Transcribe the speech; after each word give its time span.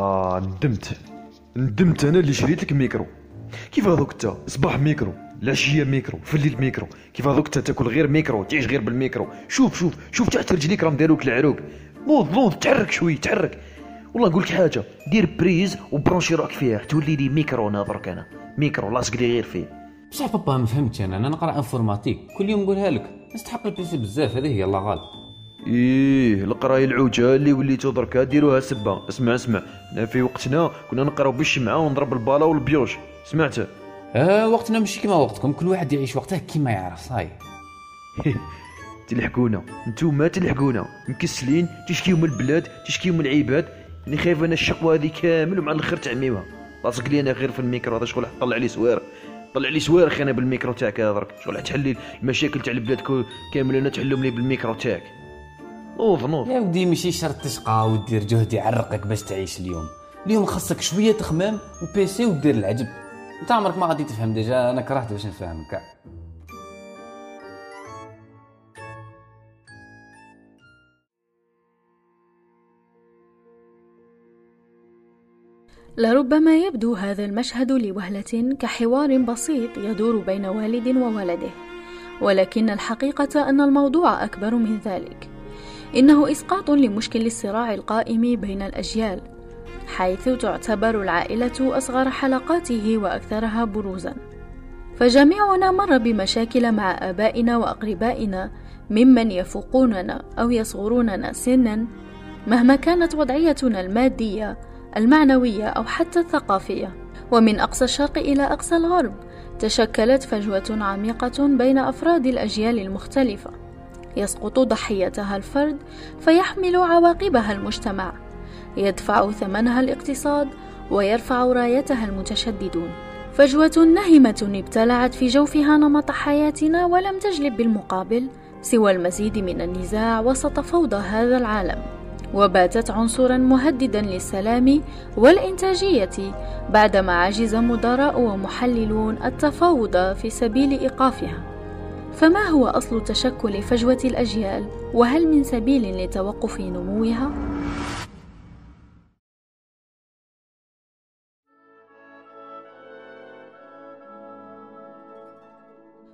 آه 0.00 0.40
ندمت. 0.40 0.98
ندمت 1.56 2.04
أنا 2.04 2.18
اللي 2.18 2.32
شريت 2.32 2.62
لك 2.62 2.72
ميكرو. 2.72 3.06
كيف 3.72 3.88
هذوك 3.88 4.12
انت 4.12 4.32
صباح 4.46 4.78
ميكرو 4.78 5.12
العشية 5.42 5.84
ميكرو 5.84 6.18
في 6.24 6.34
الليل 6.34 6.56
ميكرو. 6.60 6.86
كيف 7.14 7.26
هذوك 7.28 7.46
انت 7.46 7.58
تاكل 7.58 7.86
غير 7.88 8.08
ميكرو 8.08 8.44
تعيش 8.44 8.66
غير 8.66 8.80
بالميكرو. 8.80 9.26
شوف 9.48 9.78
شوف 9.78 9.94
شوف 10.12 10.28
تحت 10.28 10.52
رجليك 10.52 10.84
راهم 10.84 10.96
داروك 10.96 11.24
العروق. 11.24 11.56
نوض 12.08 12.32
نوض 12.32 12.52
تحرك 12.52 12.90
شوي 12.90 13.14
تحرك. 13.14 13.60
والله 14.14 14.28
نقول 14.28 14.42
لك 14.42 14.48
حاجة 14.48 14.84
دير 15.12 15.36
prise 15.38 15.78
و 15.92 15.97
branchi 15.97 16.34
راك 16.34 16.50
فيها 16.50 16.78
تولي 16.78 17.16
لي 17.16 17.28
ميكرو 17.28 17.70
ناظرك 17.70 18.08
أنا. 18.08 18.26
ميكرو 18.58 18.90
لاصق 18.90 19.16
لي 19.16 19.32
غير 19.32 19.42
فيه. 19.42 19.90
بصح 20.10 20.36
بابا 20.36 20.56
ما 20.56 20.66
فهمتش 20.66 21.00
أنا. 21.00 21.16
أنا 21.16 21.28
نقرأ 21.28 21.56
informatique. 21.56 22.18
كل 22.38 22.50
يوم 22.50 22.62
نقولها 22.62 22.90
لك. 22.90 23.10
نستحق 23.34 23.66
ال 23.66 23.76
PC 23.76 23.96
بزاف. 23.96 24.36
هذه 24.36 24.48
هي 24.48 24.64
الله 24.64 24.78
غالب. 24.78 25.00
إيه 25.66 26.44
القرايه 26.44 26.84
العوجة 26.84 27.34
اللي 27.36 27.52
وليتو 27.52 27.90
دركا 27.90 28.24
ديروها 28.24 28.60
سبه 28.60 29.08
اسمع 29.08 29.34
اسمع. 29.34 29.62
حنا 29.90 30.06
في 30.06 30.22
وقتنا 30.22 30.70
كنا 30.90 31.04
نقراو 31.04 31.32
بالشمعة 31.32 31.78
ونضرب 31.78 32.12
البالا 32.12 32.44
وال 32.44 32.56
pioche. 32.56 32.96
سمعت؟ 33.24 33.54
آه 34.14 34.48
وقتنا 34.48 34.78
ماشي 34.78 35.00
كيما 35.00 35.14
وقتكم. 35.14 35.52
كل 35.52 35.68
واحد 35.68 35.92
يعيش 35.92 36.16
وقته 36.16 36.38
كيما 36.38 36.70
يعرف 36.70 37.00
صاي. 37.00 37.28
تلحقونا. 39.08 39.62
نتوما 39.88 40.28
تلحقونا. 40.28 40.86
مكسلين 41.08 41.68
تشكيو 41.88 42.16
من 42.16 42.24
البلاد 42.24 42.68
تشكيو 42.86 43.14
من 43.14 43.26
العباد 43.26 43.68
اني 44.08 44.16
خايف 44.16 44.44
أنا 44.44 44.54
الشقوة 44.54 44.94
هذه 44.94 45.10
كامل 45.22 45.58
ومع 45.58 45.72
الأخر 45.72 45.96
تعميوها. 45.96 46.44
لاصق 46.84 47.08
لي 47.08 47.20
أنا 47.20 47.32
غير 47.32 47.50
في 47.50 47.58
الميكرو 47.58 47.96
هذا 47.96 48.04
شغل 48.04 48.26
طلع 48.40 48.56
لي 48.56 48.68
sœur. 48.68 49.02
طلع 49.54 49.68
لي 49.68 50.06
أخي 50.06 50.22
أنا 50.22 50.32
بالميكرو 50.32 50.72
تاعك 50.72 51.00
هذا 51.00 51.12
درك 51.12 51.34
شغل 51.44 51.62
تحل 51.62 51.96
المشاكل 52.22 52.60
تاع 52.60 52.72
البلاد 52.72 53.24
كامل 53.54 53.76
أنا 53.76 53.88
تحلهم 53.88 54.22
لي 54.22 54.30
بالميكرو 54.30 54.74
تاعك. 54.74 55.19
نوض 56.00 56.24
نوض 56.24 56.48
يا 56.48 56.60
ودي 56.60 56.86
ماشي 56.86 57.12
شرط 57.12 57.36
تشقى 57.36 57.90
ودير 57.90 58.24
جهد 58.24 58.52
يعرقك 58.52 59.06
باش 59.06 59.22
تعيش 59.22 59.60
اليوم. 59.60 59.84
اليوم 60.26 60.44
خاصك 60.44 60.80
شوية 60.80 61.12
تخمام 61.12 61.58
و 61.82 61.97
PC 61.97 62.26
ودير 62.26 62.54
العجب. 62.54 62.86
أنت 63.42 63.52
عمرك 63.52 63.78
ما 63.78 63.86
غادي 63.86 64.04
تفهم 64.04 64.34
déjà 64.34 64.70
أنا 64.70 64.80
كرهت 64.80 65.12
باش 65.12 65.26
نفهمك. 65.26 65.80
لربما 75.98 76.56
يبدو 76.56 76.94
هذا 76.94 77.24
المشهد 77.24 77.72
لوهلة 77.72 78.56
كحوار 78.60 79.18
بسيط 79.18 79.78
يدور 79.78 80.16
بين 80.16 80.46
والد 80.46 80.88
وولده 80.96 81.50
ولكن 82.20 82.70
الحقيقة 82.70 83.48
أن 83.48 83.60
الموضوع 83.60 84.24
أكبر 84.24 84.54
من 84.54 84.78
ذلك. 84.78 85.39
إنه 85.96 86.30
إسقاط 86.30 86.70
لمشكل 86.70 87.26
الصراع 87.26 87.74
القائم 87.74 88.20
بين 88.36 88.62
الأجيال 88.62 89.20
حيث 89.86 90.28
تعتبر 90.28 91.02
العائلة 91.02 91.76
أصغر 91.78 92.10
حلقاته 92.10 92.98
وأكثرها 92.98 93.64
بروزا. 93.64 94.14
فجميعنا 94.96 95.70
مر 95.70 95.98
بمشاكل 95.98 96.72
مع 96.72 96.90
آبائنا 96.90 97.56
وأقربائنا 97.56 98.50
ممن 98.90 99.30
يفوقوننا 99.30 100.24
أو 100.38 100.50
يصغروننا 100.50 101.32
سنا 101.32 101.86
مهما 102.46 102.76
كانت 102.76 103.14
وضعيتنا 103.14 103.80
المادية 103.80 104.58
المعنوية 104.96 105.66
أو 105.66 105.84
حتى 105.84 106.18
الثقافية. 106.20 106.96
ومن 107.32 107.60
أقصى 107.60 107.84
الشرق 107.84 108.18
إلى 108.18 108.42
أقصى 108.42 108.76
الغرب 108.76 109.14
تشكلت 109.58 110.22
فجوة 110.22 110.78
عميقة 110.84 111.46
بين 111.46 111.78
أفراد 111.78 112.26
الأجيال 112.26 112.78
المختلفة. 112.78 113.59
يسقط 114.16 114.58
ضحيتها 114.58 115.36
الفرد 115.36 115.76
فيحمل 116.20 116.76
عواقبها 116.76 117.52
المجتمع 117.52 118.12
يدفع 118.76 119.30
ثمنها 119.30 119.80
الاقتصاد 119.80 120.48
ويرفع 120.90 121.44
رايتها 121.44 122.04
المتشددون. 122.04 122.88
فجوة 123.32 123.88
نهمة 123.94 124.50
ابتلعت 124.54 125.14
في 125.14 125.26
جوفها 125.26 125.76
نمط 125.76 126.10
حياتنا 126.10 126.86
ولم 126.86 127.18
تجلب 127.18 127.56
بالمقابل 127.56 128.26
سوى 128.62 128.92
المزيد 128.92 129.38
من 129.38 129.60
النزاع 129.60 130.20
وسط 130.20 130.60
فوضى 130.60 130.96
هذا 130.96 131.36
العالم. 131.36 131.82
وباتت 132.34 132.90
عنصرا 132.90 133.36
مهددا 133.36 134.00
للسلام 134.00 134.82
والإنتاجية 135.16 136.32
بعدما 136.70 137.12
عجز 137.12 137.54
مدراء 137.54 138.20
ومحللون 138.20 139.18
التفاوض 139.24 140.14
في 140.14 140.30
سبيل 140.30 140.70
إيقافها. 140.80 141.49
فما 142.20 142.48
هو 142.48 142.66
أصل 142.66 143.04
تشكل 143.04 143.62
فجوة 143.62 143.98
الأجيال 144.04 144.66
وهل 144.94 145.28
من 145.28 145.44
سبيل 145.44 146.04
لتوقف 146.04 146.60
نموها؟ 146.60 147.30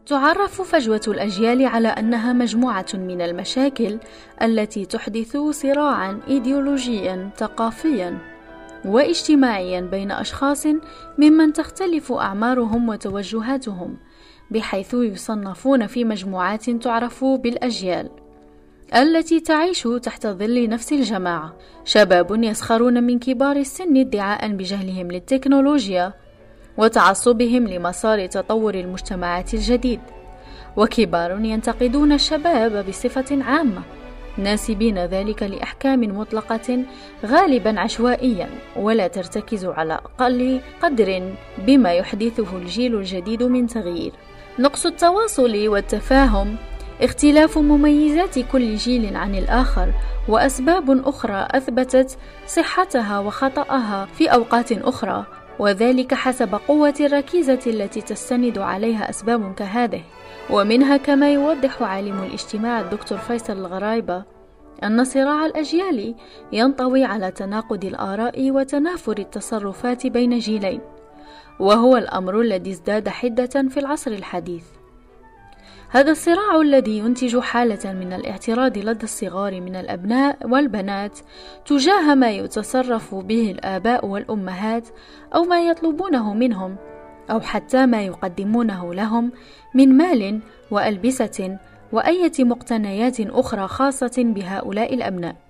تعرف 0.06 0.62
فجوة 0.62 1.00
الأجيال 1.08 1.66
على 1.66 1.88
أنها 1.88 2.32
مجموعة 2.32 2.86
من 2.94 3.20
المشاكل 3.20 3.98
التي 4.42 4.86
تحدث 4.86 5.36
صراعًا 5.36 6.20
إيديولوجيًا 6.28 7.30
ثقافيًا 7.36 8.18
واجتماعيًا 8.84 9.80
بين 9.80 10.10
أشخاص 10.10 10.66
ممن 11.18 11.52
تختلف 11.52 12.12
أعمارهم 12.12 12.88
وتوجهاتهم، 12.88 13.96
بحيث 14.50 14.94
يصنفون 14.94 15.86
في 15.86 16.04
مجموعات 16.04 16.70
تعرف 16.70 17.24
بالأجيال. 17.24 18.10
التي 18.94 19.40
تعيش 19.40 19.88
تحت 20.02 20.26
ظل 20.26 20.68
نفس 20.68 20.92
الجماعة 20.92 21.56
شباب 21.84 22.44
يسخرون 22.44 23.02
من 23.02 23.18
كبار 23.18 23.56
السن 23.56 23.96
ادعاء 23.96 24.48
بجهلهم 24.48 25.10
للتكنولوجيا 25.12 26.12
وتعصبهم 26.76 27.68
لمسار 27.68 28.26
تطور 28.26 28.74
المجتمعات 28.74 29.54
الجديد 29.54 30.00
وكبار 30.76 31.40
ينتقدون 31.44 32.12
الشباب 32.12 32.86
بصفة 32.88 33.44
عامة 33.44 33.82
ناسبين 34.38 34.98
ذلك 34.98 35.42
لأحكام 35.42 36.18
مطلقة 36.18 36.84
غالبا 37.26 37.80
عشوائيا 37.80 38.48
ولا 38.76 39.08
ترتكز 39.08 39.64
على 39.64 39.94
أقل 39.94 40.60
قدر 40.82 41.32
بما 41.58 41.92
يحدثه 41.92 42.56
الجيل 42.56 42.94
الجديد 42.94 43.42
من 43.42 43.66
تغيير 43.66 44.12
نقص 44.58 44.86
التواصل 44.86 45.68
والتفاهم 45.68 46.56
اختلاف 47.02 47.58
مميزات 47.58 48.38
كل 48.38 48.76
جيل 48.76 49.16
عن 49.16 49.34
الآخر 49.34 49.92
وأسباب 50.28 51.08
أخرى 51.08 51.48
أثبتت 51.50 52.18
صحتها 52.46 53.18
وخطأها 53.18 54.04
في 54.04 54.28
أوقات 54.28 54.72
أخرى 54.72 55.24
وذلك 55.58 56.14
حسب 56.14 56.54
قوة 56.68 56.94
الركيزة 57.00 57.58
التي 57.66 58.00
تستند 58.00 58.58
عليها 58.58 59.10
أسباب 59.10 59.54
كهذه. 59.54 60.02
ومنها 60.50 60.96
كما 60.96 61.32
يوضح 61.32 61.82
عالم 61.82 62.22
الاجتماع 62.22 62.80
الدكتور 62.80 63.18
فيصل 63.18 63.52
الغرايبة 63.52 64.24
أن 64.84 65.04
صراع 65.04 65.46
الأجيال 65.46 66.14
ينطوي 66.52 67.04
على 67.04 67.30
تناقض 67.30 67.84
الآراء 67.84 68.50
وتنافر 68.50 69.18
التصرفات 69.18 70.06
بين 70.06 70.38
جيلين. 70.38 70.80
وهو 71.60 71.96
الأمر 71.96 72.40
الذي 72.40 72.70
ازداد 72.70 73.08
حدة 73.08 73.68
في 73.68 73.80
العصر 73.80 74.10
الحديث 74.10 74.64
هذا 75.90 76.10
الصراع 76.10 76.60
الذي 76.60 76.98
ينتج 76.98 77.38
حالة 77.38 77.92
من 77.92 78.12
الاعتراض 78.12 78.78
لدى 78.78 79.04
الصغار 79.04 79.60
من 79.60 79.76
الأبناء 79.76 80.38
والبنات 80.46 81.18
تجاه 81.66 82.14
ما 82.14 82.30
يتصرف 82.30 83.14
به 83.14 83.50
الآباء 83.50 84.06
والأمهات 84.06 84.88
أو 85.34 85.42
ما 85.42 85.60
يطلبونه 85.60 86.34
منهم 86.34 86.76
أو 87.30 87.40
حتى 87.40 87.86
ما 87.86 88.02
يقدمونه 88.02 88.94
لهم 88.94 89.32
من 89.74 89.96
مال 89.96 90.40
وألبسة 90.70 91.58
وأية 91.92 92.32
مقتنيات 92.38 93.20
أخرى 93.20 93.68
خاصة 93.68 94.14
بهؤلاء 94.16 94.94
الأبناء. 94.94 95.45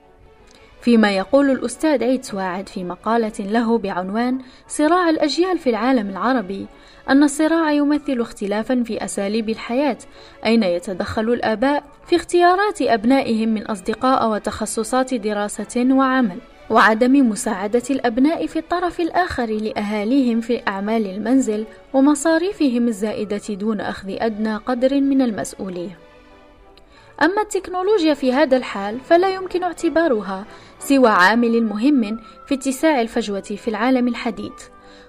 فيما 0.86 1.16
يقول 1.16 1.50
الأستاذ 1.50 2.04
عيد 2.04 2.24
سواعد 2.24 2.68
في 2.68 2.84
مقالة 2.84 3.32
له 3.40 3.78
بعنوان 3.78 4.38
صراع 4.68 5.10
الأجيال 5.10 5.58
في 5.58 5.70
العالم 5.70 6.10
العربي 6.10 6.66
أن 7.10 7.22
الصراع 7.22 7.72
يمثل 7.72 8.20
اختلافا 8.20 8.82
في 8.82 9.04
أساليب 9.04 9.48
الحياة 9.48 9.98
أين 10.44 10.62
يتدخل 10.62 11.22
الآباء 11.22 11.84
في 12.06 12.16
اختيارات 12.16 12.82
أبنائهم 12.82 13.48
من 13.48 13.62
أصدقاء 13.62 14.30
وتخصصات 14.30 15.14
دراسة 15.14 15.86
وعمل 15.90 16.38
وعدم 16.70 17.28
مساعدة 17.30 17.82
الأبناء 17.90 18.46
في 18.46 18.58
الطرف 18.58 19.00
الآخر 19.00 19.46
لأهاليهم 19.46 20.40
في 20.40 20.62
أعمال 20.68 21.06
المنزل 21.06 21.64
ومصاريفهم 21.94 22.88
الزائدة 22.88 23.54
دون 23.54 23.80
أخذ 23.80 24.08
أدنى 24.10 24.56
قدر 24.56 25.00
من 25.00 25.22
المسؤولية. 25.22 26.05
أما 27.22 27.42
التكنولوجيا 27.42 28.14
في 28.14 28.32
هذا 28.32 28.56
الحال 28.56 29.00
فلا 29.00 29.34
يمكن 29.34 29.62
اعتبارها 29.62 30.44
سوى 30.78 31.08
عامل 31.08 31.62
مهم 31.64 32.20
في 32.46 32.54
اتساع 32.54 33.00
الفجوة 33.00 33.40
في 33.40 33.68
العالم 33.68 34.08
الحديث، 34.08 34.52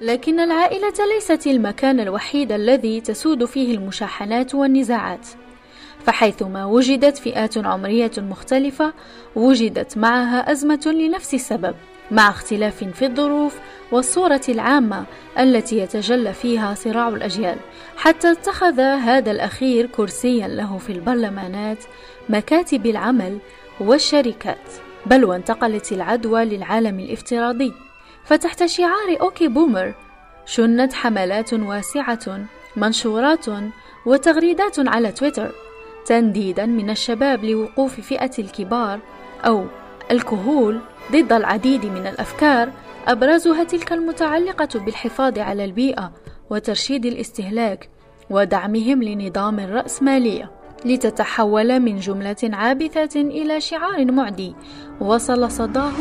لكن 0.00 0.40
العائلة 0.40 0.94
ليست 1.14 1.46
المكان 1.46 2.00
الوحيد 2.00 2.52
الذي 2.52 3.00
تسود 3.00 3.44
فيه 3.44 3.74
المشاحنات 3.74 4.54
والنزاعات. 4.54 5.26
فحيثما 6.06 6.64
وجدت 6.64 7.18
فئات 7.18 7.58
عمرية 7.58 8.10
مختلفة 8.18 8.92
وجدت 9.36 9.98
معها 9.98 10.52
أزمة 10.52 10.80
لنفس 10.86 11.34
السبب 11.34 11.74
مع 12.10 12.28
اختلاف 12.28 12.84
في 12.84 13.06
الظروف 13.06 13.58
والصورة 13.92 14.40
العامة 14.48 15.04
التي 15.38 15.78
يتجلى 15.78 16.32
فيها 16.32 16.74
صراع 16.74 17.08
الأجيال 17.08 17.56
حتى 17.96 18.32
اتخذ 18.32 18.80
هذا 18.80 19.30
الأخير 19.30 19.86
كرسيا 19.86 20.48
له 20.48 20.78
في 20.78 20.92
البرلمانات 20.92 21.84
مكاتب 22.28 22.86
العمل 22.86 23.38
والشركات. 23.80 24.70
بل 25.06 25.24
وانتقلت 25.24 25.92
العدوى 25.92 26.44
للعالم 26.44 27.00
الافتراضي. 27.00 27.89
فتحت 28.24 28.64
شعار 28.64 29.20
أوكي 29.20 29.48
بومر. 29.48 29.94
شنت 30.46 30.92
حملات 30.92 31.52
واسعة 31.52 32.46
منشورات 32.76 33.46
وتغريدات 34.06 34.88
على 34.88 35.12
تويتر 35.12 35.52
تنديدا 36.06 36.66
من 36.66 36.90
الشباب 36.90 37.44
لوقوف 37.44 38.00
فئة 38.00 38.30
الكبار 38.38 39.00
أو 39.46 39.66
الكهول 40.10 40.80
ضد 41.12 41.32
العديد 41.32 41.86
من 41.86 42.06
الأفكار 42.06 42.72
أبرزها 43.06 43.64
تلك 43.64 43.92
المتعلقة 43.92 44.78
بالحفاظ 44.78 45.38
على 45.38 45.64
البيئة 45.64 46.12
وترشيد 46.50 47.06
الاستهلاك 47.06 47.88
ودعمهم 48.30 49.02
لنظام 49.02 49.60
الرأسمالية 49.60 50.50
لتتحول 50.84 51.80
من 51.80 51.96
جملة 51.96 52.36
عابثة 52.42 53.20
إلى 53.20 53.60
شعار 53.60 54.12
معدي 54.12 54.54
وصل 55.00 55.50
صداه 55.50 55.92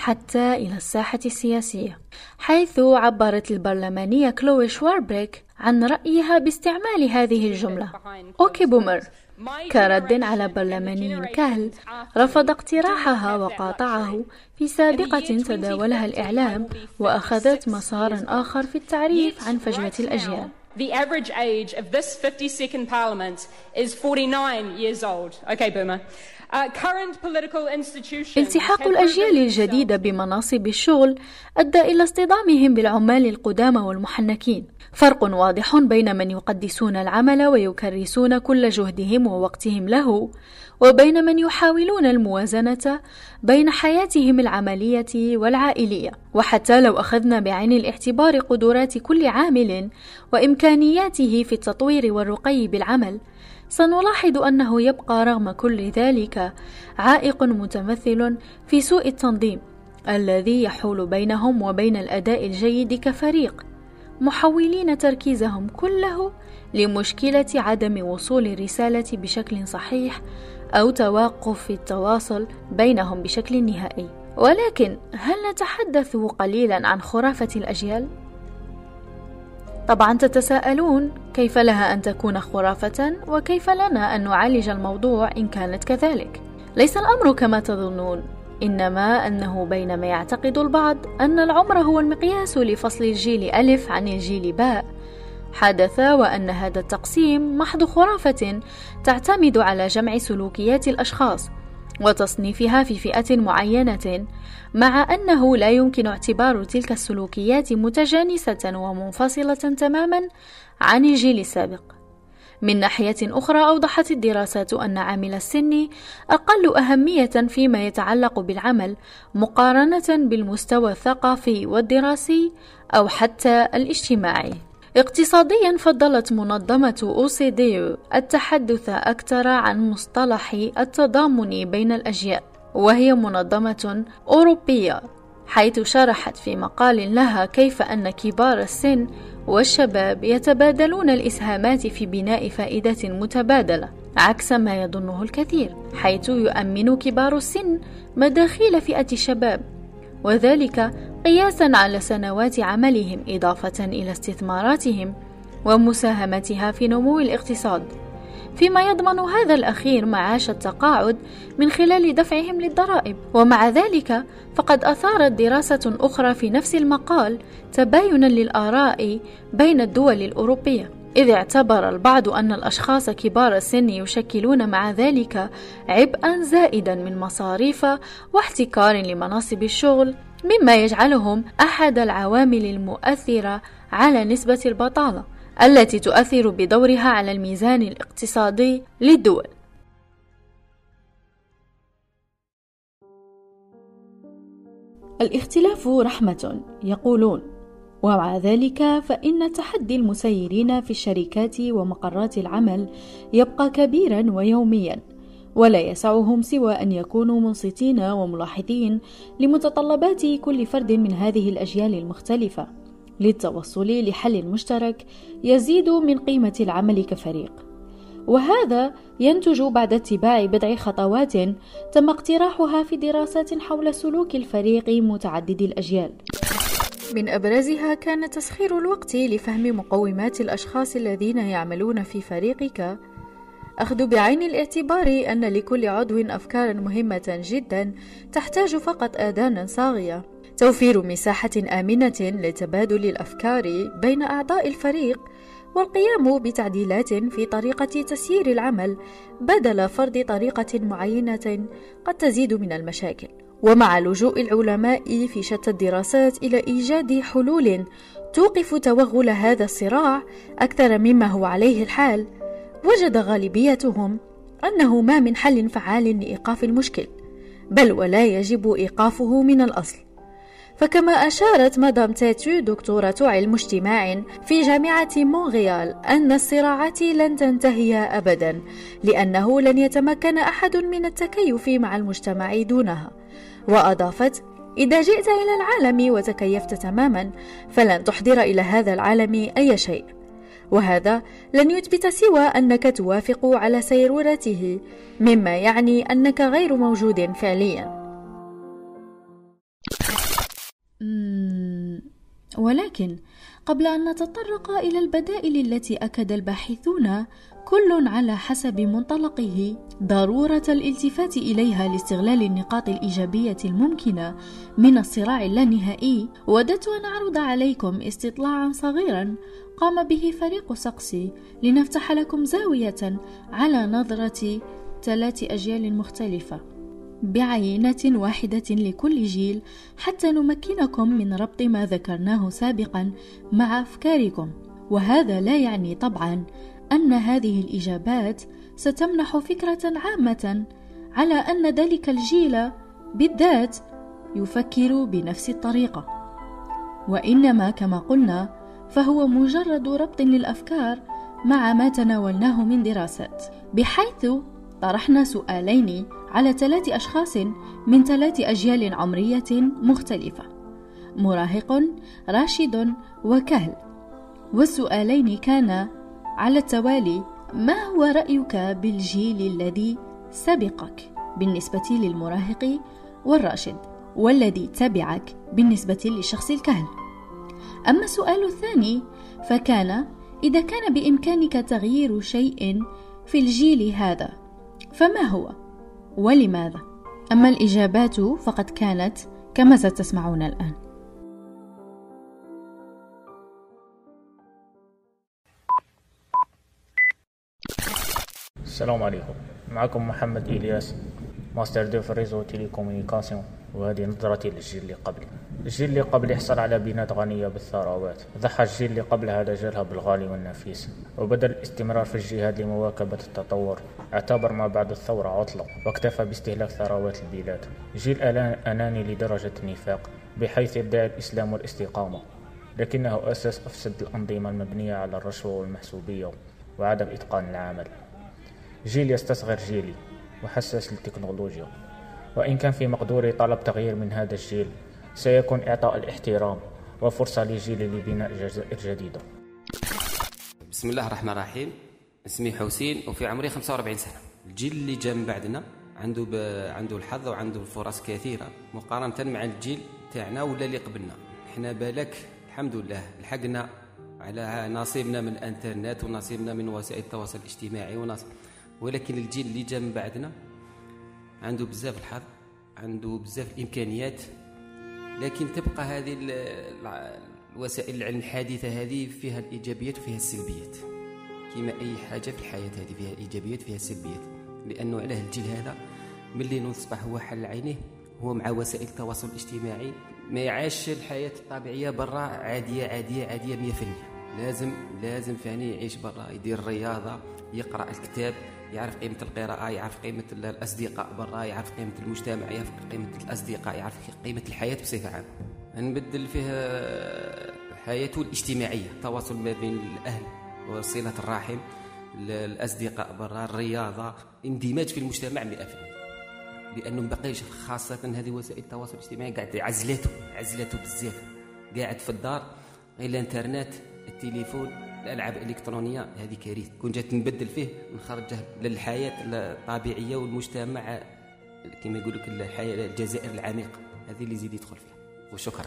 حتى 0.00 0.54
إلى 0.54 0.76
الساحة 0.76 1.18
السياسية 1.26 1.98
حيث 2.38 2.78
عبرت 2.78 3.50
البرلمانية 3.50 4.30
كلوي 4.30 4.68
شواربريك 4.68 5.44
عن 5.58 5.84
رأيها 5.84 6.38
باستعمال 6.38 7.10
هذه 7.10 7.46
الجملة 7.50 7.92
OK 8.40 8.66
boomer 8.66 9.00
كرد 9.72 10.22
على 10.22 10.48
برلماني 10.48 11.26
كهل 11.26 11.70
رفض 12.16 12.50
اقتراحها 12.50 13.36
وقاطعه 13.36 14.24
في 14.58 14.68
سابقة 14.68 15.20
تداولها 15.20 16.06
الإعلام 16.06 16.68
وأخذت 16.98 17.68
مسارا 17.68 18.24
آخر 18.28 18.62
في 18.62 18.78
التعريف 18.78 19.48
عن 19.48 19.58
فجوة 19.58 19.92
الأجيال 20.00 20.48
The 20.76 20.92
average 20.92 21.30
age 21.30 21.72
of 21.74 21.90
this 21.90 22.16
52nd 22.16 22.88
Parliament 22.88 23.48
is 23.74 23.92
49 23.92 24.78
years 24.78 25.02
old. 25.02 25.36
Okay, 25.50 25.68
Boomer. 25.68 26.00
التحاق 28.38 28.82
الأجيال 28.86 29.38
الجديدة 29.38 29.96
بمناصب 29.96 30.66
الشغل 30.66 31.14
أدى 31.56 31.80
إلى 31.80 32.02
اصطدامهم 32.02 32.74
بالعمال 32.74 33.26
القدامى 33.26 33.78
والمحنكين. 33.80 34.66
فرق 34.92 35.24
واضح 35.24 35.76
بين 35.78 36.16
من 36.16 36.30
يقدسون 36.30 36.96
العمل 36.96 37.46
ويكرسون 37.46 38.38
كل 38.38 38.68
جهدهم 38.68 39.26
ووقتهم 39.26 39.88
له 39.88 40.30
وبين 40.80 41.24
من 41.24 41.38
يحاولون 41.38 42.06
الموازنة 42.06 43.00
بين 43.42 43.70
حياتهم 43.70 44.40
العملية 44.40 45.36
والعائلية. 45.36 46.10
وحتى 46.34 46.80
لو 46.80 47.00
أخذنا 47.00 47.40
بعين 47.40 47.72
الاعتبار 47.72 48.38
قدرات 48.38 48.98
كل 48.98 49.26
عامل 49.26 49.90
وإمكانياته 50.32 51.42
في 51.42 51.52
التطوير 51.52 52.12
والرقي 52.12 52.66
بالعمل 52.66 53.20
سنلاحظ 53.70 54.38
أنه 54.38 54.82
يبقى 54.82 55.24
رغم 55.24 55.50
كل 55.50 55.90
ذلك 55.90 56.52
عائق 56.98 57.42
متمثل 57.42 58.36
في 58.66 58.80
سوء 58.80 59.08
التنظيم 59.08 59.60
الذي 60.08 60.62
يحول 60.62 61.06
بينهم 61.06 61.62
وبين 61.62 61.96
الأداء 61.96 62.46
الجيد 62.46 62.94
كفريق 62.94 63.66
محولين 64.20 64.98
تركيزهم 64.98 65.68
كله 65.68 66.32
لمشكلة 66.74 67.46
عدم 67.54 68.06
وصول 68.06 68.46
الرسالة 68.46 69.04
بشكل 69.12 69.68
صحيح 69.68 70.20
أو 70.74 70.90
توقف 70.90 71.70
التواصل 71.70 72.46
بينهم 72.72 73.22
بشكل 73.22 73.64
نهائي 73.64 74.08
ولكن 74.36 74.98
هل 75.14 75.34
نتحدث 75.50 76.16
قليلا 76.16 76.88
عن 76.88 77.00
خرافة 77.00 77.48
الأجيال؟ 77.56 78.08
طبعا 79.90 80.18
تتساءلون 80.18 81.10
كيف 81.34 81.58
لها 81.58 81.94
أن 81.94 82.02
تكون 82.02 82.40
خرافة 82.40 83.16
وكيف 83.28 83.70
لنا 83.70 84.16
أن 84.16 84.24
نعالج 84.24 84.68
الموضوع 84.68 85.30
إن 85.36 85.48
كانت 85.48 85.84
كذلك. 85.84 86.40
ليس 86.76 86.96
الأمر 86.96 87.32
كما 87.32 87.60
تظنون 87.60 88.22
إنما 88.62 89.26
أنه 89.26 89.64
بينما 89.64 90.06
يعتقد 90.06 90.58
البعض 90.58 90.96
أن 91.20 91.38
العمر 91.38 91.78
هو 91.78 92.00
المقياس 92.00 92.58
لفصل 92.58 93.04
الجيل 93.04 93.50
ألف 93.50 93.90
عن 93.90 94.08
الجيل 94.08 94.52
باء. 94.52 94.84
حدث 95.52 95.98
وأن 95.98 96.50
هذا 96.50 96.80
التقسيم 96.80 97.58
محض 97.58 97.84
خرافة 97.84 98.60
تعتمد 99.04 99.58
على 99.58 99.86
جمع 99.86 100.18
سلوكيات 100.18 100.88
الأشخاص 100.88 101.50
وتصنيفها 102.00 102.82
في 102.82 102.98
فئة 102.98 103.36
معينة 103.36 104.26
مع 104.74 105.14
أنه 105.14 105.56
لا 105.56 105.70
يمكن 105.70 106.06
اعتبار 106.06 106.64
تلك 106.64 106.92
السلوكيات 106.92 107.72
متجانسة 107.72 108.72
ومنفصلة 108.74 109.54
تماما 109.54 110.28
عن 110.80 111.04
الجيل 111.04 111.38
السابق. 111.38 111.82
من 112.62 112.80
ناحية 112.80 113.16
أخرى 113.22 113.64
أوضحت 113.64 114.10
الدراسات 114.10 114.72
أن 114.72 114.98
عامل 114.98 115.34
السن 115.34 115.88
أقل 116.30 116.76
أهمية 116.76 117.26
فيما 117.26 117.86
يتعلق 117.86 118.40
بالعمل 118.40 118.96
مقارنة 119.34 120.06
بالمستوى 120.08 120.92
الثقافي 120.92 121.66
والدراسي 121.66 122.52
أو 122.94 123.08
حتى 123.08 123.68
الاجتماعي. 123.74 124.69
اقتصاديا 124.96 125.76
فضلت 125.78 126.32
منظمة 126.32 127.00
أوسيديو 127.02 127.96
التحدث 128.14 128.88
أكثر 128.88 129.48
عن 129.48 129.90
مصطلح 129.90 130.52
التضامن 130.78 131.64
بين 131.64 131.92
الأجيال 131.92 132.40
وهي 132.74 133.14
منظمة 133.14 134.04
أوروبية 134.28 135.02
حيث 135.46 135.80
شرحت 135.80 136.36
في 136.36 136.56
مقال 136.56 137.14
لها 137.14 137.46
كيف 137.46 137.82
أن 137.82 138.10
كبار 138.10 138.58
السن 138.58 139.06
والشباب 139.46 140.24
يتبادلون 140.24 141.10
الإسهامات 141.10 141.86
في 141.86 142.06
بناء 142.06 142.48
فائدة 142.48 143.08
متبادلة 143.08 143.88
عكس 144.16 144.52
ما 144.52 144.82
يظنه 144.82 145.22
الكثير 145.22 145.76
حيث 145.94 146.28
يؤمن 146.28 146.96
كبار 146.96 147.36
السن 147.36 147.80
مداخيل 148.16 148.80
فئة 148.80 149.06
الشباب. 149.12 149.79
وذلك 150.24 150.90
قياسا 151.24 151.70
على 151.74 152.00
سنوات 152.00 152.60
عملهم 152.60 153.24
إضافة 153.28 153.84
إلى 153.84 154.10
استثماراتهم 154.12 155.14
ومساهمتها 155.64 156.72
في 156.72 156.88
نمو 156.88 157.18
الاقتصاد. 157.18 157.82
فيما 158.56 158.82
يضمن 158.82 159.18
هذا 159.18 159.54
الأخير 159.54 160.06
معاش 160.06 160.50
التقاعد 160.50 161.16
من 161.58 161.70
خلال 161.70 162.14
دفعهم 162.14 162.60
للضرائب. 162.60 163.16
ومع 163.34 163.68
ذلك 163.68 164.24
فقد 164.54 164.84
أثارت 164.84 165.32
دراسة 165.32 165.96
أخرى 166.00 166.34
في 166.34 166.50
نفس 166.50 166.74
المقال 166.74 167.38
تباينا 167.72 168.26
للآراء 168.26 169.20
بين 169.52 169.80
الدول 169.80 170.22
الأوروبية. 170.22 170.99
إذ 171.16 171.30
اعتبر 171.30 171.88
البعض 171.88 172.28
أن 172.28 172.52
الأشخاص 172.52 173.10
كبار 173.10 173.56
السن 173.56 173.88
يشكلون 173.88 174.68
مع 174.68 174.90
ذلك 174.90 175.50
عبئا 175.88 176.42
زائدا 176.42 176.94
من 176.94 177.18
مصاريف 177.18 177.86
واحتكار 178.32 178.96
لمناصب 178.96 179.62
الشغل 179.62 180.14
مما 180.44 180.76
يجعلهم 180.76 181.44
أحد 181.60 181.98
العوامل 181.98 182.64
المؤثرة 182.64 183.62
على 183.92 184.24
نسبة 184.24 184.60
البطالة 184.66 185.24
التي 185.62 185.98
تؤثر 185.98 186.48
بدورها 186.50 187.08
على 187.08 187.32
الميزان 187.32 187.82
الاقتصادي 187.82 188.82
للدول. 189.00 189.46
الاختلاف 195.20 195.88
رحمة 195.88 196.60
يقولون 196.84 197.59
ومع 198.02 198.36
ذلك 198.36 198.98
فإن 198.98 199.52
تحدي 199.52 199.96
المسيرين 199.96 200.80
في 200.80 200.90
الشركات 200.90 201.60
ومقرات 201.60 202.38
العمل 202.38 202.88
يبقى 203.32 203.70
كبيرا 203.70 204.30
ويوميا 204.30 205.00
ولا 205.54 205.80
يسعهم 205.80 206.42
سوى 206.42 206.72
أن 206.72 206.92
يكونوا 206.92 207.40
منصتين 207.40 208.00
وملاحظين 208.00 209.00
لمتطلبات 209.40 210.26
كل 210.26 210.66
فرد 210.66 210.92
من 210.92 211.12
هذه 211.12 211.48
الأجيال 211.48 211.94
المختلفة. 211.94 212.66
للتوصل 213.20 213.86
لحل 213.86 214.46
مشترك 214.46 215.06
يزيد 215.44 215.88
من 215.88 216.18
قيمة 216.18 216.52
العمل 216.60 217.04
كفريق. 217.04 217.52
وهذا 218.26 218.94
ينتج 219.20 219.62
بعد 219.62 219.92
اتباع 219.92 220.44
بضع 220.44 220.74
خطوات 220.74 221.32
تم 221.92 222.10
اقتراحها 222.10 222.82
في 222.82 222.96
دراسات 222.96 223.58
حول 223.58 223.94
سلوك 223.94 224.36
الفريق 224.36 224.88
متعدد 224.88 225.62
الأجيال. 225.62 226.12
من 227.14 227.28
أبرزها 227.28 227.94
كان 227.94 228.30
تسخير 228.30 228.78
الوقت 228.78 229.14
لفهم 229.14 229.76
مقومات 229.76 230.40
الأشخاص 230.40 230.96
الذين 230.96 231.38
يعملون 231.38 232.02
في 232.02 232.20
فريقك. 232.20 232.98
أخذ 233.78 234.06
بعين 234.06 234.42
الاعتبار 234.42 235.06
أن 235.06 235.44
لكل 235.44 235.86
عضو 235.88 236.20
أفكارا 236.20 236.72
مهمة 236.72 237.40
جدا 237.44 237.94
تحتاج 238.32 238.76
فقط 238.76 239.16
آذانا 239.16 239.66
صاغية. 239.66 240.22
توفير 240.56 241.06
مساحة 241.06 241.50
آمنة 241.70 242.20
لتبادل 242.20 243.04
الأفكار 243.04 243.90
بين 244.02 244.22
أعضاء 244.22 244.68
الفريق 244.68 245.20
والقيام 245.74 246.38
بتعديلات 246.38 247.14
في 247.14 247.46
طريقة 247.46 248.02
تسيير 248.02 248.46
العمل 248.46 248.96
بدل 249.40 249.88
فرض 249.88 250.24
طريقة 250.28 250.80
معينة 250.80 251.66
قد 252.04 252.14
تزيد 252.14 252.54
من 252.54 252.72
المشاكل. 252.72 253.28
ومع 253.62 253.98
لجوء 253.98 254.40
العلماء 254.40 255.26
في 255.26 255.42
شتى 255.42 255.70
الدراسات 255.70 256.42
إلى 256.42 256.64
إيجاد 256.66 257.20
حلول 257.20 257.84
توقف 258.32 258.74
توغل 258.74 259.30
هذا 259.30 259.64
الصراع 259.64 260.22
أكثر 260.58 260.98
مما 260.98 261.26
هو 261.26 261.44
عليه 261.44 261.82
الحال 261.82 262.26
وجد 262.84 263.16
غالبيتهم 263.16 264.18
أنه 264.64 265.00
ما 265.00 265.20
من 265.20 265.36
حل 265.36 265.68
فعال 265.68 266.20
لإيقاف 266.20 266.64
المشكل 266.64 267.06
بل 267.70 267.92
ولا 267.92 268.26
يجب 268.26 268.72
إيقافه 268.72 269.42
من 269.42 269.60
الأصل. 269.60 269.98
فكما 270.80 271.12
أشارت 271.12 271.78
مدام 271.78 272.12
تاتو 272.12 272.58
دكتورة 272.60 273.14
علم 273.20 273.54
اجتماع 273.54 274.22
في 274.46 274.62
جامعة 274.62 275.08
مونغيال 275.16 275.94
أن 276.06 276.32
الصراعات 276.32 277.02
لن 277.02 277.36
تنتهي 277.36 277.96
أبدا 277.96 278.60
لأنه 279.04 279.60
لن 279.60 279.78
يتمكن 279.78 280.38
أحد 280.38 280.76
من 280.76 281.04
التكيف 281.04 281.68
مع 281.68 281.96
المجتمع 281.96 282.62
دونها. 282.62 283.10
وأضافت 283.68 284.42
إذا 284.78 285.00
جئت 285.00 285.28
إلى 285.28 285.54
العالم 285.56 286.12
وتكيفت 286.14 286.74
تماما 286.74 287.30
فلن 287.70 288.04
تحضر 288.04 288.40
إلى 288.40 288.62
هذا 288.62 288.94
العالم 288.94 289.50
أي 289.56 289.76
شيء. 289.76 290.04
وهذا 290.70 291.22
لن 291.54 291.70
يثبت 291.70 292.06
سوى 292.06 292.40
أنك 292.40 292.96
توافق 292.96 293.46
على 293.46 293.82
سيرورته 293.82 294.78
مما 295.20 295.56
يعني 295.56 296.02
أنك 296.02 296.40
غير 296.40 296.76
موجود 296.76 297.32
فعليا. 297.32 297.99
ولكن 302.58 303.16
قبل 303.66 303.86
أن 303.86 304.08
نتطرق 304.08 304.70
إلى 304.70 304.98
البدائل 304.98 305.72
التي 305.72 305.96
أكد 305.96 306.32
الباحثون 306.32 307.26
كل 307.64 308.08
على 308.08 308.36
حسب 308.36 308.80
منطلقه 308.80 309.76
ضرورة 310.02 310.62
الالتفات 310.68 311.36
إليها 311.36 311.88
لاستغلال 311.88 312.42
النقاط 312.42 312.88
الإيجابية 312.88 313.56
الممكنة 313.64 314.36
من 314.78 314.98
الصراع 314.98 315.44
اللانهائي. 315.44 316.28
وددت 316.46 316.88
أن 316.88 317.04
أعرض 317.04 317.38
عليكم 317.38 318.00
استطلاعا 318.00 318.72
صغيرا 318.72 319.34
قام 319.76 320.02
به 320.08 320.34
فريق 320.40 320.72
سقسي 320.72 321.32
لنفتح 321.62 322.12
لكم 322.12 322.44
زاوية 322.44 323.20
على 323.52 323.86
نظرة 323.86 324.60
ثلاث 325.02 325.42
أجيال 325.42 325.96
مختلفة. 325.98 326.60
بعينة 327.22 327.96
واحدة 328.04 328.62
لكل 328.70 329.24
جيل 329.24 329.62
حتى 329.98 330.32
نمكنكم 330.32 331.08
من 331.08 331.34
ربط 331.34 331.62
ما 331.62 331.86
ذكرناه 331.86 332.48
سابقا 332.48 333.10
مع 333.52 333.80
أفكاركم. 333.80 334.50
وهذا 334.90 335.40
لا 335.40 335.56
يعني 335.56 335.94
طبعا 335.94 336.44
أن 336.92 337.12
هذه 337.12 337.60
الإجابات 337.60 338.42
ستمنح 338.76 339.36
فكرة 339.36 339.92
عامة 339.96 340.64
على 341.14 341.34
أن 341.34 341.66
ذلك 341.66 342.08
الجيل 342.08 342.70
بالذات 343.14 343.76
يفكر 344.36 345.04
بنفس 345.04 345.50
الطريقة. 345.50 346.06
وإنما 347.08 347.70
كما 347.70 347.98
قلنا 347.98 348.60
فهو 348.90 349.26
مجرد 349.26 349.88
ربط 349.88 350.20
للأفكار 350.20 350.98
مع 351.44 351.72
ما 351.72 351.88
تناولناه 351.88 352.64
من 352.64 352.82
دراسات. 352.82 353.44
بحيث 353.74 354.26
طرحنا 354.82 355.24
سؤالين 355.24 356.06
على 356.30 356.52
ثلاث 356.52 356.88
أشخاص 356.88 357.36
من 357.86 358.04
ثلاث 358.04 358.40
أجيال 358.40 358.94
عمرية 358.94 359.60
مختلفة 359.82 360.44
مراهق 361.16 361.82
راشد 362.28 362.94
وكهل. 363.24 363.74
والسؤالين 364.54 365.36
كانا 365.36 365.88
على 366.24 366.58
التوالي 366.58 367.22
ما 367.54 367.84
هو 367.84 368.02
رأيك 368.02 368.56
بالجيل 368.56 369.52
الذي 369.52 369.98
سبقك 370.30 371.12
بالنسبة 371.36 371.82
للمراهق 371.90 372.80
والراشد 373.24 373.76
والذي 374.16 374.66
تبعك 374.66 375.36
بالنسبة 375.52 375.98
للشخص 376.04 376.50
الكهل؟ 376.50 376.84
أما 377.88 378.04
السؤال 378.04 378.44
الثاني 378.44 379.02
فكان 379.48 380.06
إذا 380.44 380.60
كان 380.60 380.94
بإمكانك 380.94 381.52
تغيير 381.52 382.20
شيء 382.20 382.82
في 383.26 383.38
الجيل 383.38 383.92
هذا 383.94 384.30
فما 384.92 385.22
هو؟ 385.22 385.52
ولماذا؟ 386.16 386.80
أما 387.32 387.48
الإجابات 387.48 388.20
فقد 388.20 388.70
كانت 388.70 389.18
كما 389.54 389.76
ستسمعون 389.76 390.42
الآن. 390.42 390.72
السلام 398.62 399.02
عليكم. 399.02 399.34
معكم 399.72 400.08
محمد 400.08 400.48
إلياس 400.48 400.94
master 401.56 401.86
deux 401.86 402.00
في 402.00 402.12
réseaux 402.12 402.42
télécommunications 402.42 403.44
وهذه 403.74 404.06
نظرتي 404.06 404.50
للجيل 404.50 404.82
اللي 404.82 404.94
قبلي. 404.94 405.26
الجيل 405.64 405.88
اللي 405.88 406.00
قبلي 406.00 406.36
حصل 406.36 406.58
على 406.58 406.78
بنات 406.78 407.12
غنية 407.12 407.48
بالثروات. 407.48 408.22
ضحى 408.38 408.62
الجيل 408.62 408.90
اللي 408.90 409.00
قبل 409.00 409.30
هذا 409.30 409.54
جالها 409.54 409.82
بالغالي 409.82 410.26
والنفيس. 410.26 410.88
وبدل 411.18 411.50
الاستمرار 411.50 412.04
في 412.04 412.14
الجهاد 412.14 412.60
لمواكبة 412.60 413.18
التطور. 413.26 413.80
اعتبر 414.14 414.52
ما 414.52 414.66
بعد 414.66 414.90
الثورة 414.90 415.28
عطلة 415.28 415.66
واكتفى 415.86 416.24
باستهلاك 416.24 416.70
ثروات 416.70 417.18
البلاد. 417.22 417.64
جيل 417.96 418.22
أناني 418.22 419.02
لدرجة 419.02 419.52
النفاق 419.62 420.10
بحيث 420.36 420.76
يدعي 420.76 421.06
الإسلام 421.06 421.52
والاستقامة. 421.52 422.20
لكنه 422.78 423.30
أسس 423.30 423.66
أفسد 423.66 424.02
الأنظمة 424.02 424.50
المبنية 424.50 424.94
على 424.94 425.16
الرشوة 425.16 425.52
والمحسوبية 425.52 426.30
وعدم 426.78 427.06
إتقان 427.06 427.50
العمل. 427.50 427.86
جيل 428.86 429.10
يستصغر 429.10 429.56
جيلي 429.56 429.94
وحساس 430.44 430.92
للتكنولوجيا. 430.92 431.66
وإن 432.36 432.56
كان 432.56 432.72
في 432.72 432.86
مقدوري 432.86 433.32
طلب 433.32 433.60
تغيير 433.60 433.94
من 433.94 434.12
هذا 434.12 434.34
الجيل. 434.34 434.66
سيكون 435.14 435.60
إعطاء 435.68 435.96
الاحترام 435.96 436.58
وفرصة 437.02 437.44
لجيلي 437.44 437.86
لبناء 437.86 438.32
جزائر 438.32 438.78
جديدة 438.78 439.20
بسم 440.70 440.90
الله 440.90 441.06
الرحمن 441.06 441.32
الرحيم. 441.32 441.72
اسمي 442.26 442.52
حسين 442.52 443.02
وفي 443.08 443.26
عمري 443.26 443.48
45 443.48 443.96
سنة. 443.96 444.12
الجيل 444.46 444.72
اللي 444.72 444.96
جا 444.96 445.14
من 445.14 445.26
بعدنا 445.26 445.62
عنده 445.96 446.24
ب... 446.24 446.34
عنده 446.76 446.96
الحظ 446.96 447.28
وعنده 447.28 447.60
الفرص 447.60 448.02
كثيرة. 448.02 448.48
مقارنة 448.74 449.30
مع 449.30 449.44
الجيل 449.44 449.80
تاعنا 450.12 450.42
ولا 450.42 450.64
اللي 450.64 450.78
قبلنا. 450.78 451.12
إحنا 451.52 451.72
بالك 451.72 452.16
الحمد 452.48 452.76
لله 452.76 453.02
لحقنا 453.20 453.68
على 454.20 454.68
نصيبنا 454.68 455.20
من 455.20 455.28
الإنترنت 455.32 456.04
ونصيبنا 456.04 456.54
من 456.54 456.68
وسائل 456.68 457.02
التواصل 457.04 457.38
الاجتماعي 457.38 457.96
ونصيب 457.96 458.28
ولكن 458.80 459.18
الجيل 459.18 459.46
اللي 459.46 459.62
جا 459.62 459.78
من 459.78 459.92
بعدنا 459.92 460.32
عنده 461.42 461.64
بزاف 461.64 461.98
الحظ 461.98 462.22
عنده 462.76 463.08
بزاف 463.08 463.46
الإمكانيات 463.56 464.22
لكن 465.20 465.46
تبقى 465.52 465.84
هذه 465.84 466.16
الوسائل 467.56 467.94
العلم 467.94 468.18
الحديثة 468.18 468.82
هذه 468.82 469.06
فيها 469.06 469.38
الإيجابيات 469.38 469.98
وفيها 469.98 470.16
السلبيات. 470.16 470.76
كما 471.54 471.72
أي 471.80 471.96
حاجة 472.10 472.30
في 472.30 472.38
الحياة 472.38 472.70
هذه 472.70 472.94
فيها 472.98 473.18
إيجابيات 473.18 473.62
وفيها 473.62 473.78
سلبيات. 473.78 474.20
لأنه 474.66 475.00
علاه 475.00 475.20
الجيل 475.20 475.44
هذا 475.44 475.76
ملي 476.34 476.60
نصبح 476.60 477.04
هو 477.04 477.18
حل 477.18 477.44
عينيه 477.44 477.74
هو 478.20 478.34
مع 478.34 478.50
وسائل 478.50 478.86
التواصل 478.88 479.28
الاجتماعي 479.28 479.92
ما 480.30 480.40
يعيش 480.40 480.88
الحياة 480.88 481.32
الطبيعية 481.36 481.90
برا 481.90 482.18
عادية 482.20 482.86
عادية 482.86 483.26
عادية 483.26 483.56
100% 483.56 484.38
لازم 484.38 484.72
لازم 485.02 485.34
فاني 485.34 485.74
يعيش 485.74 485.96
برا 485.96 486.30
يدير 486.30 486.58
الرياضه 486.58 487.20
يقرأ 487.54 487.90
الكتاب 487.90 488.34
يعرف 488.72 488.96
قيمة 488.96 489.16
القراءة 489.22 489.68
يعرف 489.70 490.00
قيمة 490.00 490.24
الأصدقاء 490.32 491.12
برا 491.18 491.44
يعرف 491.44 491.72
قيمة 491.72 491.92
المجتمع 492.02 492.50
يعرف 492.50 492.70
قيمة 492.90 493.08
الأصدقاء 493.24 493.76
يعرف 493.76 493.94
قيمة 494.24 494.42
الحياة 494.48 494.74
بصفة 494.74 495.08
عامة. 495.14 495.26
نبدل 495.74 496.26
فيه 496.26 496.50
حياته 497.86 498.22
الاجتماعية 498.22 498.90
التواصل 498.90 499.36
ما 499.36 499.52
بين 499.52 499.78
الأهل 499.78 500.22
وصلة 500.70 501.12
الرحم 501.18 501.58
الأصدقاء 502.28 503.16
برا 503.18 503.44
الرياضة 503.44 504.14
اندماج 504.44 504.88
في 504.88 505.00
المجتمع 505.00 505.44
100% 505.44 505.46
لأنه 506.76 507.02
مبقيش 507.02 507.42
خاصة 507.42 507.98
هذه 508.04 508.30
وسائل 508.30 508.58
التواصل 508.58 508.94
الاجتماعي 508.94 509.32
قاعد 509.32 509.56
عزلته 509.56 510.10
عزلته 510.34 510.78
بزاف. 510.78 511.22
قاعد 511.76 511.98
في 511.98 512.10
الدار 512.10 512.42
غير 512.98 513.10
الإنترنت 513.10 513.68
التليفون. 514.08 514.89
الألعاب 515.04 515.36
الإلكترونية 515.36 516.00
هذه 516.00 516.36
كارثة. 516.44 516.70
كون 516.80 516.92
جات 516.92 517.14
نبدل 517.14 517.46
فيه 517.46 517.68
نخرجه 517.94 518.36
للحياة 518.62 519.12
الطبيعية 519.24 520.16
والمجتمع 520.16 520.98
كما 521.84 521.98
يقول 521.98 522.14
لك 522.14 522.28
الحياة 522.28 522.86
الجزائر 522.86 523.30
العميقة. 523.30 523.78
هذه 524.08 524.24
اللي 524.24 524.34
يزيد 524.34 524.54
يدخل 524.54 524.76
فيها. 524.76 524.94
وشكرا. 525.32 525.66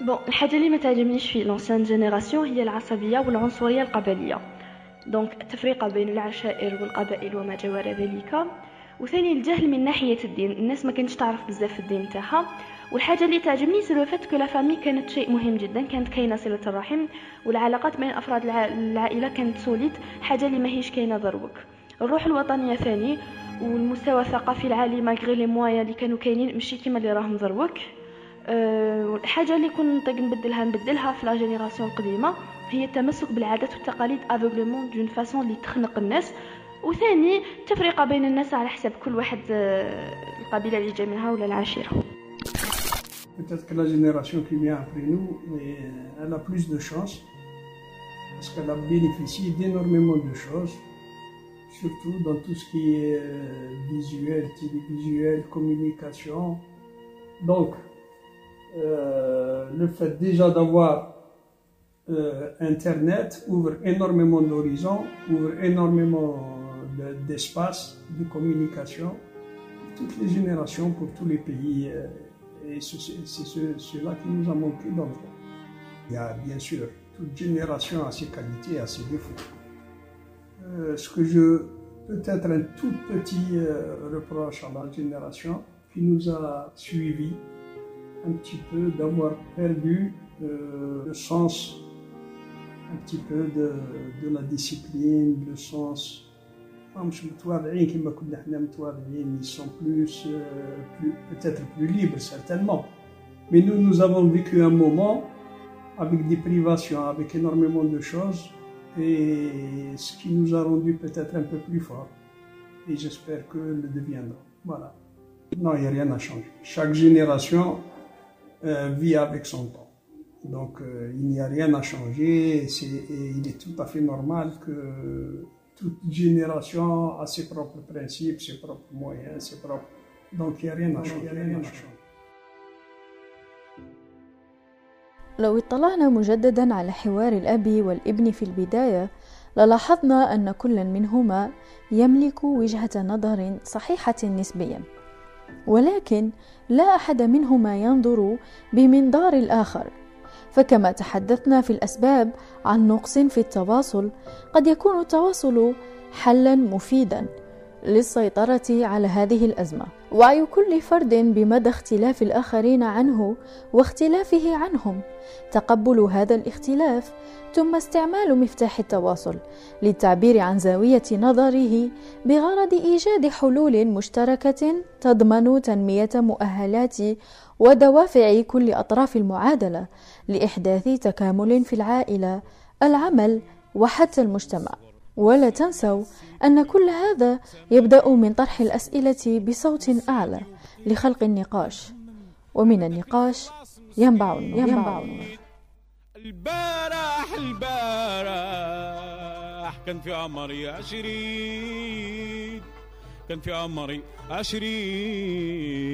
bon 0.00 0.18
الحاجة 0.28 0.56
اللي 0.56 0.68
ما 0.68 0.76
تعجبنيش 0.76 1.30
في 1.32 1.44
l'ancienne 1.44 1.82
génération 1.82 2.48
هي 2.48 2.62
العصبية 2.62 3.18
والعنصرية 3.18 3.82
القبلية. 3.82 4.40
donc 5.06 5.42
التفرقه 5.42 5.88
بين 5.88 6.08
العشائر 6.08 6.82
والقبائل 6.82 7.36
وما 7.36 7.56
جاور 7.56 7.88
ذلك. 7.88 8.46
وثاني 9.00 9.32
الجهل 9.32 9.70
من 9.70 9.84
ناحية 9.84 10.24
الدين. 10.24 10.52
الناس 10.52 10.84
ما 10.84 10.92
كانتش 10.92 11.16
تعرف 11.16 11.46
بزاف 11.48 11.80
الدين 11.80 12.08
تاعها. 12.08 12.46
والحاجة 12.92 13.24
اللي 13.24 13.38
تعجبني 13.38 13.82
c'est 13.82 13.94
le 13.94 14.04
fait 14.04 14.24
que 14.26 14.36
la 14.36 14.46
famille 14.46 14.76
كانت 14.76 15.10
شيء 15.10 15.30
مهم 15.30 15.56
جدا 15.56 15.82
كانت 15.82 16.08
كاينة 16.08 16.36
صلة 16.36 16.60
الرحم 16.66 17.06
والعلاقات 17.46 17.96
بين 17.96 18.10
أفراد 18.10 18.42
العائلة 18.46 19.28
كانت 19.28 19.58
solide 19.58 19.92
حاجة 20.22 20.46
اللي 20.46 20.58
ماهيش 20.58 20.90
كاينة 20.90 21.18
دروك 21.18 21.50
الروح 22.02 22.26
الوطنية 22.26 22.76
ثاني 22.76 23.18
والمستوى 23.62 24.20
الثقافي 24.20 24.66
العالي 24.66 25.00
malgré 25.00 25.34
les 25.34 25.46
moyens 25.46 25.82
اللي 25.82 25.94
كانوا 25.94 26.18
كاينين 26.18 26.54
ماشي 26.54 26.76
كيما 26.76 26.98
اللي 26.98 27.12
راهم 27.12 27.36
دروك 27.36 27.74
أه 28.46 29.16
الحاجة 29.16 29.56
اللي 29.56 29.68
كنت 29.68 30.08
نطيق 30.08 30.24
نبدلها 30.24 30.64
نبدلها 30.64 31.12
في 31.12 31.26
la 31.26 31.34
génération 31.36 31.88
القديمة 31.88 32.34
هي 32.70 32.84
التمسك 32.84 33.32
بالعادات 33.32 33.74
والتقاليد 33.74 34.18
افوغلومون 34.30 34.90
دون 34.90 35.06
فاسون 35.06 35.40
اللي 35.42 35.54
تخنق 35.62 35.98
الناس. 35.98 36.32
وثاني 36.82 37.42
تفرقه 37.66 38.04
بين 38.04 38.24
الناس 38.24 38.54
على 38.54 38.68
حسب 38.68 38.92
كل 39.04 39.14
واحد 39.14 39.38
أه 39.50 40.12
القبيلة 40.40 40.78
اللي 40.78 40.92
جا 40.92 41.04
منها 41.04 41.30
ولا 41.32 41.44
العشيرة. 41.44 41.90
Peut-être 43.36 43.66
que 43.66 43.74
la 43.74 43.86
génération 43.86 44.42
qui 44.42 44.56
vient 44.56 44.76
après 44.76 45.02
nous, 45.02 45.40
elle 46.22 46.32
a 46.32 46.38
plus 46.38 46.68
de 46.68 46.78
chance 46.78 47.22
parce 48.34 48.50
qu'elle 48.50 48.70
a 48.70 48.76
bénéficié 48.76 49.50
d'énormément 49.52 50.16
de 50.16 50.34
choses, 50.34 50.72
surtout 51.80 52.14
dans 52.24 52.36
tout 52.36 52.54
ce 52.54 52.70
qui 52.70 52.94
est 52.96 53.20
visuel, 53.90 54.48
télévisuel, 54.60 55.44
communication. 55.50 56.58
Donc, 57.44 57.74
euh, 58.76 59.68
le 59.76 59.86
fait 59.86 60.18
déjà 60.18 60.50
d'avoir 60.50 61.14
euh, 62.10 62.50
Internet 62.60 63.44
ouvre 63.48 63.76
énormément 63.84 64.42
d'horizons, 64.42 65.04
ouvre 65.30 65.62
énormément 65.62 66.58
d'espace 67.26 67.98
de, 68.10 68.24
communication 68.24 69.16
pour 69.96 70.06
toutes 70.06 70.20
les 70.20 70.28
générations, 70.28 70.90
pour 70.90 71.08
tous 71.12 71.24
les 71.24 71.38
pays. 71.38 71.90
Et 72.68 72.80
c'est 72.80 72.96
cela 72.96 74.14
qui 74.14 74.28
nous 74.28 74.50
a 74.50 74.54
manqué 74.54 74.90
dans 74.90 75.04
le. 75.04 75.12
Il 76.08 76.14
y 76.14 76.16
a 76.16 76.34
bien 76.44 76.58
sûr, 76.58 76.86
toute 77.16 77.36
génération 77.36 78.06
a 78.06 78.10
ses 78.10 78.26
qualités, 78.26 78.78
a 78.78 78.86
ses 78.86 79.04
défauts. 79.04 79.32
Euh, 80.64 80.96
ce 80.96 81.08
que 81.08 81.24
je, 81.24 81.64
peut-être 82.08 82.46
un 82.46 82.62
tout 82.76 82.92
petit 83.08 83.56
euh, 83.56 83.96
reproche 84.12 84.64
à 84.64 84.70
la 84.72 84.90
génération 84.90 85.62
qui 85.92 86.00
nous 86.00 86.28
a 86.28 86.72
suivis 86.74 87.34
un 88.26 88.32
petit 88.32 88.58
peu 88.70 88.90
d'avoir 88.98 89.36
perdu 89.56 90.14
euh, 90.42 91.04
le 91.06 91.14
sens 91.14 91.80
un 92.92 92.96
petit 93.04 93.18
peu 93.18 93.46
de 93.54 94.28
la 94.30 94.42
discipline, 94.42 95.44
le 95.48 95.56
sens 95.56 96.23
مش 97.03 97.25
متواضعين 97.25 97.89
كما 97.89 98.11
كنا 98.11 98.43
حنا 98.43 98.59
متواضعين 98.59 99.39
ils 99.41 99.45
sont 99.45 99.69
plus, 99.81 100.27
euh, 100.27 100.39
plus 100.97 101.13
peut-être 101.29 101.61
plus 101.75 101.87
libres 101.87 102.19
certainement 102.19 102.85
mais 103.51 103.61
nous 103.61 103.77
nous 103.87 104.01
avons 104.01 104.23
vécu 104.27 104.61
un 104.61 104.69
moment 104.69 105.15
avec 105.97 106.27
des 106.27 106.37
privations 106.37 107.05
avec 107.05 107.35
énormément 107.35 107.83
de 107.83 107.99
choses 107.99 108.49
et 108.99 109.49
ce 109.95 110.17
qui 110.17 110.29
nous 110.33 110.55
a 110.55 110.63
rendu 110.63 110.93
peut-être 110.95 111.35
un 111.35 111.43
peu 111.43 111.57
plus 111.57 111.79
forts 111.79 112.09
et 112.89 112.95
j'espère 112.95 113.47
que 113.47 113.57
le 113.57 113.87
deviendra 113.97 114.41
voilà 114.65 114.93
non 115.57 115.71
il 115.75 115.81
n'y 115.81 115.87
a 115.87 115.91
rien 115.97 116.11
à 116.11 116.17
changer 116.17 116.51
chaque 116.63 116.93
génération 116.93 117.79
euh, 118.65 118.89
vit 118.99 119.15
avec 119.15 119.45
son 119.45 119.67
temps 119.67 119.89
donc 120.43 120.73
euh, 120.81 121.11
il 121.19 121.27
n'y 121.27 121.39
a 121.39 121.47
rien 121.47 121.73
à 121.73 121.81
changer 121.81 122.63
et 122.63 122.67
il 123.37 123.47
est 123.47 123.59
tout 123.63 123.75
à 123.81 123.85
fait 123.85 124.01
normal 124.01 124.53
que 124.63 125.45
toute 125.76 125.98
génération 126.08 127.18
a 127.20 127.26
ses 127.26 127.48
propres 127.48 127.80
principes, 127.92 128.40
ses 128.40 128.58
propres 128.60 128.92
moyens, 128.92 129.38
ses 129.48 129.56
propres... 129.56 129.88
Donc 130.32 130.62
il 130.62 130.66
n'y 130.66 130.70
a 130.70 130.74
rien 130.74 130.94
à 131.00 131.04
changer. 131.04 131.30
لو 135.38 135.58
اطلعنا 135.58 136.08
مجددا 136.08 136.74
على 136.74 136.92
حوار 136.92 137.32
الأب 137.32 137.66
والابن 137.68 138.30
في 138.30 138.42
البداية 138.42 139.10
للاحظنا 139.56 140.34
أن 140.34 140.50
كل 140.50 140.84
منهما 140.84 141.50
يملك 141.92 142.44
وجهة 142.44 143.02
نظر 143.02 143.58
صحيحة 143.64 144.14
نسبيا. 144.24 144.80
ولكن 145.66 146.30
لا 146.68 146.84
أحد 146.96 147.22
منهما 147.22 147.76
ينظر 147.76 148.36
بمنظار 148.72 149.32
الآخر. 149.32 149.90
فكما 150.54 150.92
تحدثنا 150.92 151.60
في 151.60 151.70
الأسباب 151.70 152.30
عن 152.64 152.88
نقص 152.88 153.18
في 153.18 153.38
التواصل 153.38 154.10
قد 154.52 154.66
يكون 154.66 155.00
التواصل 155.00 155.74
حلا 156.12 156.54
مفيدا. 156.54 157.26
للسيطرة 157.84 158.62
على 158.70 159.06
هذه 159.06 159.44
الأزمة 159.44 159.86
وعي 160.12 160.46
كل 160.46 160.80
فرد 160.80 161.14
بمدى 161.14 161.68
اختلاف 161.68 162.22
الآخرين 162.22 162.82
عنه 162.82 163.36
واختلافه 163.72 164.56
عنهم 164.56 165.00
تقبل 165.52 166.00
هذا 166.00 166.34
الاختلاف 166.34 167.12
ثم 167.54 167.74
استعمال 167.74 168.38
مفتاح 168.38 168.78
التواصل 168.78 169.36
للتعبير 169.82 170.38
عن 170.38 170.58
زاوية 170.58 171.02
نظره 171.12 171.88
بغرض 172.26 172.74
إيجاد 172.74 173.28
حلول 173.28 173.86
مشتركة 173.86 174.74
تضمن 175.00 175.62
تنمية 175.62 176.10
مؤهلات 176.14 176.96
ودوافع 177.58 178.40
كل 178.40 178.72
أطراف 178.72 179.16
المعادلة 179.16 179.86
لإحداث 180.28 180.84
تكامل 180.84 181.64
في 181.64 181.72
العائلة، 181.72 182.42
العمل 182.82 183.40
وحتى 183.74 184.20
المجتمع. 184.20 184.83
ولا 185.16 185.50
تنسوا 185.50 186.04
أن 186.44 186.64
كل 186.64 186.88
هذا 186.88 187.40
يبدأ 187.70 188.08
من 188.08 188.32
طرح 188.34 188.60
الأسئلة 188.60 189.38
بصوت 189.38 189.90
أعلى 190.08 190.40
لخلق 190.86 191.22
النقاش، 191.22 191.92
ومن 192.54 192.82
النقاش 192.82 193.48
ينبع 193.96 194.38
النور. 194.38 194.58
ينبع 194.58 194.98
النور. 195.02 195.24
البارح 196.16 197.32
البارح 197.34 198.64
كان 199.86 200.00
في 200.00 200.12
عمري 200.12 200.68
عشرين 200.68 202.14
كان 203.28 203.40
في 203.40 203.52
عمري 203.52 204.02
عشرين 204.30 205.84